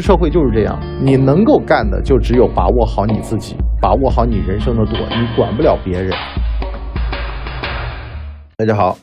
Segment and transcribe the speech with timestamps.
[0.00, 6.10] 社会就是这样，你能够干的就只有把握好你自己，把握好你人生的舵，你管不了别人。
[8.56, 8.96] 大家好，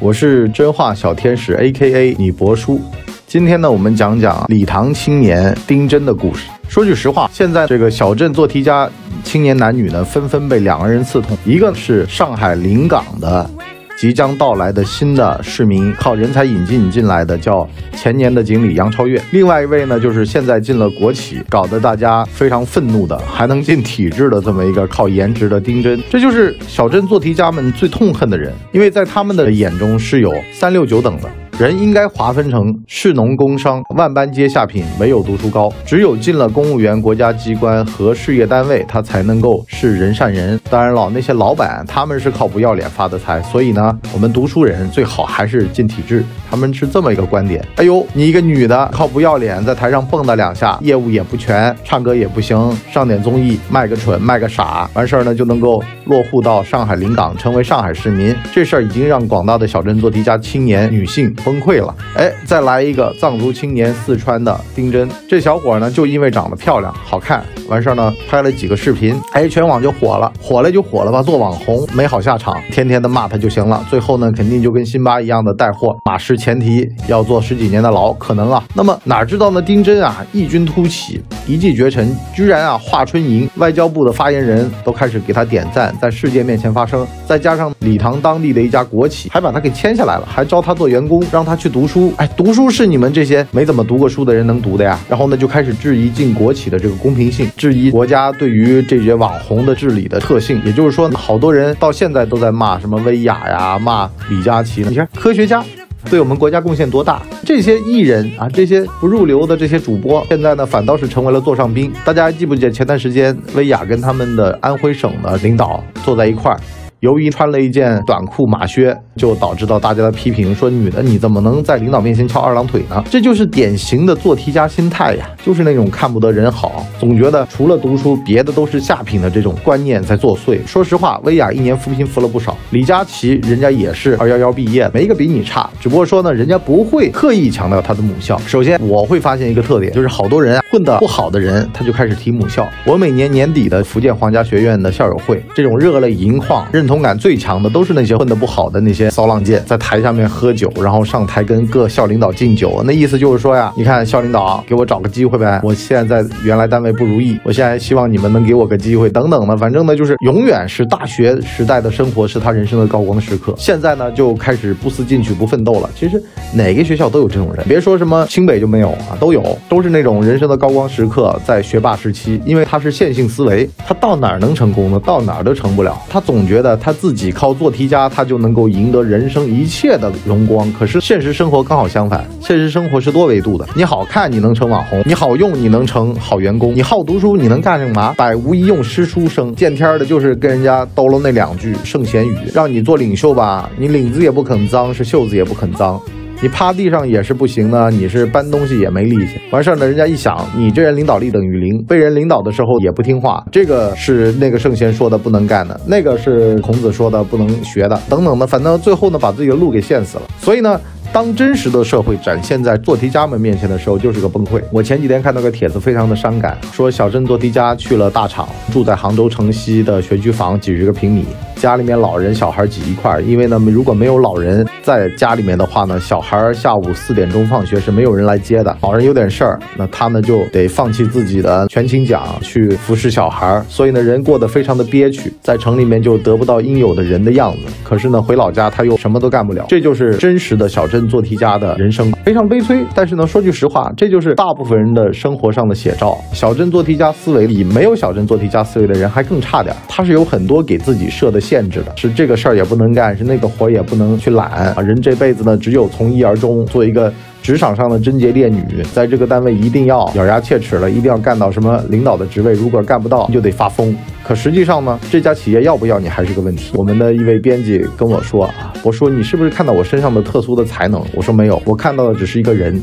[0.00, 2.80] 我是真话小天使 A.K.A 李博叔。
[3.26, 6.48] 今天呢，我们讲讲礼堂青年丁真的故事。
[6.68, 8.88] 说句实话，现在这个小镇做题家
[9.24, 13.48] 青年男女呢，纷纷被两个人刺痛，一个是上海临港的。
[13.96, 19.20] 即将到来的新的市民，靠人才引进进来的，叫前年的经理杨超越。
[19.30, 25.98] 另外一位呢，就是现在进了国企，搞得大家非常愤怒的，还能进体制的这么一个靠颜值的丁真。
[26.10, 31.30] 这就是小镇做题家们最痛恨的人，因为在他们的眼中是有三六九等的。
[31.58, 35.72] 人应该划分成士农工商，万般皆下品，唯有读书高。
[35.86, 40.60] 只有进了公务员、国家机关和事业单位，他才能够是人上人。
[40.68, 46.22] 当然了，那些老板他们是靠不要脸发的财，所以呢，我们读书人最好还是进体制。
[46.50, 47.66] 他们是这么一个观点。
[47.76, 58.36] 哎呦，你一个女的靠不要脸在台上蹦跶两下，业务也不全，唱歌也不行，上点综艺卖个蠢卖个傻，完事儿呢就能够落户到上海临港，成为上海市民。
[58.52, 61.34] 这事儿已经让广大的小镇做题家青年女性。
[61.46, 78.64] 崩溃了，哎，再来一个藏族青年四川的丁真，这小伙呢就因为长得漂亮好看，完事儿呢拍了几个视频，哎，全网就火了，火了就火了吧，做网红没好下场，天天的骂他就行了，最后呢肯定就跟辛巴一样的带货，马失前蹄要坐十几年的牢，可能啊。
[78.74, 91.22] 那么哪知道呢，丁真啊异军突起，一骑绝尘，居然啊华春莹外交部的发言人都开始给他点赞，在世界面前发声，再加上礼堂当地的一家国企还把他给签下来了，还招他做员工。
[91.32, 94.98] 让他去读书，哎，读书是你们这些没怎么读过书的人能读的呀？
[95.08, 100.60] 然后呢，就开始质疑进国企的这个公平性，质疑国家对于这些网红的治理的特性。
[100.64, 104.82] 也就是说，好多人到现在都在骂什么薇娅呀，骂李佳琦。
[104.82, 105.62] 你看，科学家
[106.08, 107.20] 对我们国家贡献多大？
[107.44, 111.92] 这些艺人啊，这些不入流的这些主播，现在呢，反倒是成为了座上宾。
[112.04, 116.60] 大家还记不记得前段时间，薇娅跟他们的安徽省的领导坐在一块儿？
[117.00, 123.02] 由于穿了一件短裤马靴，就导致到大家的批评，说女的你怎么能在领导面前翘二郎腿呢？
[123.10, 130.64] 这就是典型的做题家心态呀，就是那种看不得人好，总觉得除了读书，别的都是下品的这种观念在作祟。
[130.66, 138.40] 说实话，薇娅一年扶贫扶了不少，李佳琦人家也是二幺幺毕业，没一个比你差，只不过说呢，人家不会刻意强调他的母校。
[138.46, 142.66] 首先，我会发现一个特点，就是好多人混得不好的人，他就开始提母校。
[142.86, 146.86] 我每年年底的福建皇家学院的校友会，这种热泪盈眶、认。
[146.86, 152.82] 同感最强的都是那些混得不好的那些骚浪贱，在台下面喝酒，然后上台跟各校领导敬酒。
[152.84, 159.56] 那意思就是说呀，你看校领导给我找个机会呗，我现在在原来单位不如意，我现在希望你们能给我个机会，等等的。
[159.56, 163.54] 反正呢，就是永远是大学时代的生活是他人生的高光时刻。
[163.56, 165.90] 现在呢，就开始不思进取、不奋斗了。
[165.94, 166.22] 其实
[166.54, 175.00] 哪个学校都有这种人，别说什么清北就没有啊，都有，都是那种人生的高光时刻在学霸时期，因为他是线性思维，他到哪儿能成功呢？
[175.04, 176.00] 到哪儿都成不了。
[176.08, 176.76] 他总觉得。
[176.78, 180.72] 他自己靠做题家，他就能够赢得人生一切的荣光。
[180.72, 183.66] 可是现实生活刚好相反，现实生活是多维度的。
[183.74, 188.14] 你好看，你能成网红；你好用，你能成好员工；你好读书，你能干什么？
[188.16, 189.54] 百无一用诗书生。
[189.54, 196.00] 见天儿的就是跟人家兜了那两句圣贤语，让你做领袖吧，你领子也不肯脏，是袖子也不肯脏。
[196.42, 199.40] 你趴地上也是不行呢，你是搬东西也没力气。
[199.50, 210.24] 完事儿呢，人家一想，你这人领导力等于零，被人领导的时候也不听话，这个是那个圣贤说的不能干的，那个是孔子说的不能学的，等等的，反正最后呢，把自己的路给陷死了。
[210.38, 210.80] 所以呢。
[211.16, 214.60] 当真实的社会展现在做题家们面前的时候，就是个崩溃。
[214.70, 223.18] 我前几天看到个帖子，非常的伤感，说小镇做题家去了大厂，住在杭州城西的学区房，几十个平米，家里面老人小孩挤一块。
[223.22, 228.76] 因为呢，如果没有老人在家里面的话呢，小孩下午四点钟放学是没有人来接的。
[228.82, 237.60] 老人有点事儿，那他呢就得放弃自己的全勤奖去服侍小孩，所以呢，人过得非常的憋屈，在城里面就得不到应有的人的样子。
[237.82, 241.05] 可是呢，回老家他又什么都干不了，这就是真实的小镇。
[241.06, 246.16] 做题家的人生非常悲催，但是呢，说句实话，这就是大部分人的生活上的写照。
[246.32, 254.82] 小镇做题家思维比没有小镇做题家思维的人还更差点，他是有很多给自己设的限制的，是这个事儿也不能干，是那个活也不能去揽啊。
[254.82, 263.96] 人这辈子呢，只有从一而终，做一个职场上的贞洁烈女，在这个单位一定要咬牙切齿了，一定要干到什么领导的职位，如果干不到，你就得发疯。
[264.24, 266.72] 可实际上呢，这家企业要不要你还是个问题。
[266.74, 271.00] 我们的一位编辑跟我说啊，我说你是不是看到我身上的特殊的才能？
[271.14, 272.80] 我说没有，我看到的只是一个人。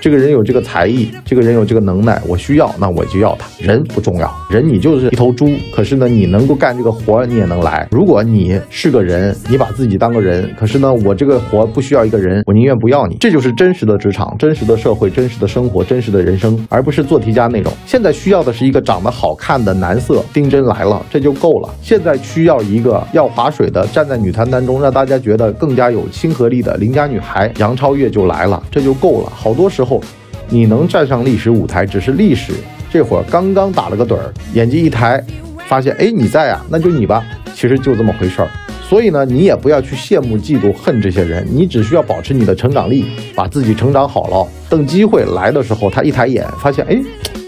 [0.00, 3.46] 这个人有这个才艺，这个人有这个能耐，我需要，那我就要他。
[3.58, 7.86] 人不重要，人你就是一头猪，可是呢，你能够干这个活，你也能来。
[7.90, 13.16] 如果你是个人，你把自己当个人，可是呢，我这个活不需要一个人，我宁愿不要你。
[13.18, 17.72] 这就是真实的职场，真实的社会，真实的生活，真实的人生，而不是做题家那种。
[17.86, 21.68] 现在需要的是一个长得好看的男色，丁真来了，这就够了。
[21.80, 29.32] 现在需要一个要划水的，站在女团当中，让大家觉得更加有亲和力的邻家女孩杨超越就来了，这就够了。
[29.34, 30.02] 好多时候，后
[30.48, 32.52] 你能站上历史舞台，只是历史
[32.90, 35.24] 这会儿刚刚打了个盹儿，眼睛一抬，
[35.68, 37.24] 发现哎你在啊，那就你吧。
[37.54, 38.50] 其实就这么回事儿。
[38.82, 44.46] 所以呢，你也不要去羡慕、嫉妒、恨这些人，你只需要保持你的成长力，把自己成长好了。
[44.68, 47.00] 等机会来的时候，他一抬眼发现，哎。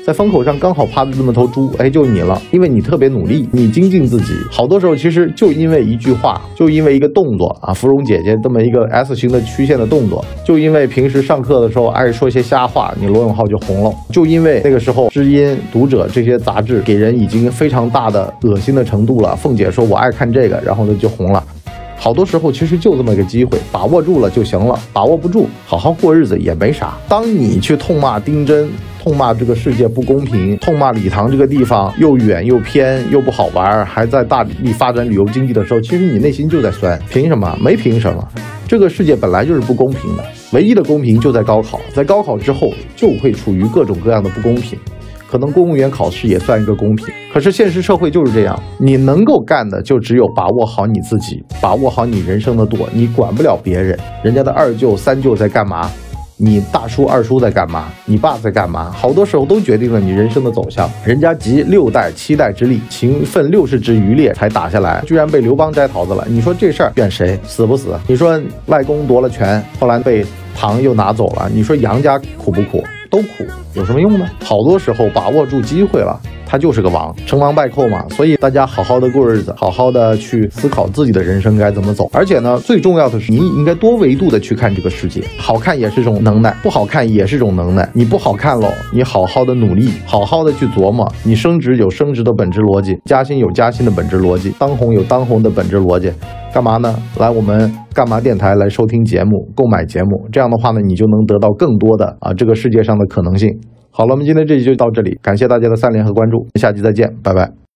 [0.08, 4.32] 在风口上刚好趴着这么头猪，哎，就你了，因为你特别努力，你精进自己。
[4.50, 13.92] 好多时候其实就因为一句话，就因为一个动作啊，芙蓉姐姐这么一个 S 型的曲线的动作，就因为平时上课的时候爱说些瞎话，你罗永浩就红了。
[14.10, 21.44] 就因为那个时候知音、读者这些杂志给人已经非常大的恶心的程度了，凤姐说我爱看这个，然后呢就红了。
[21.98, 26.96] 好多时候其实就这么个机会，把握住了就行了，把握不住，好好过日子也没啥。
[27.06, 28.70] 当你去痛骂丁真。
[29.08, 37.00] 痛骂这个世界不公平，痛骂礼堂这个地方又远又偏又不好玩，还在大力发展旅游经济的时候，其实你内心就在酸。
[37.08, 37.58] 凭什么？
[37.58, 38.22] 没凭什么。
[38.66, 40.22] 这个世界本来就是不公平的，
[40.52, 44.78] 唯一的公平就在高考，在高考之后就会处于各种各样的不公平。
[45.26, 53.98] 可能公务员考试也算一个公平，可是现实社会就是这样，你能够干的就只有把握好你自己，把握好你人生的舵，你管不了别人。
[54.22, 55.90] 人家的二舅三舅在干嘛？
[56.40, 57.88] 你大叔二叔在干嘛？
[58.04, 58.92] 你爸在干嘛？
[58.92, 60.88] 好多时候都决定了你人生的走向。
[61.04, 66.24] 人家集六代七代之力，勤奋六十之余烈才打下来，居然被刘邦摘桃子了。
[66.28, 67.36] 你说这事儿怨谁？
[67.42, 67.98] 死不死？
[68.06, 70.24] 你说外公夺了权，后来被
[70.54, 71.50] 唐又拿走了。
[71.52, 72.84] 你说杨家苦不苦？
[73.10, 73.44] 都苦，
[73.74, 74.24] 有什么用呢？
[74.44, 76.20] 好多时候把握住机会了。
[76.48, 82.08] 他就是个王，成王败寇嘛，所以大家好好的过日子，好好的去思考自己的人生该怎么走。
[82.10, 87.86] 而且呢，最重要的是，你应该多维度的去看这个世界，好看也是种能耐，不好看也是种能耐。
[87.92, 91.06] 你不好看喽，你好好的努力，好好的去琢磨。
[91.22, 96.10] 你升职有升职的本质逻辑，加薪有加薪的本质逻辑，当红有当红的本质逻辑。
[96.50, 96.96] 干嘛呢？
[97.18, 100.26] 来我们干嘛电台来收听节目，购买节目。
[100.32, 103.50] 这样的话呢，你就能得到更多的啊这个世界上的可能性。
[103.98, 107.67] 好了，我们今天这集就到这里，感谢大家的三连和关注，下期再见，拜拜。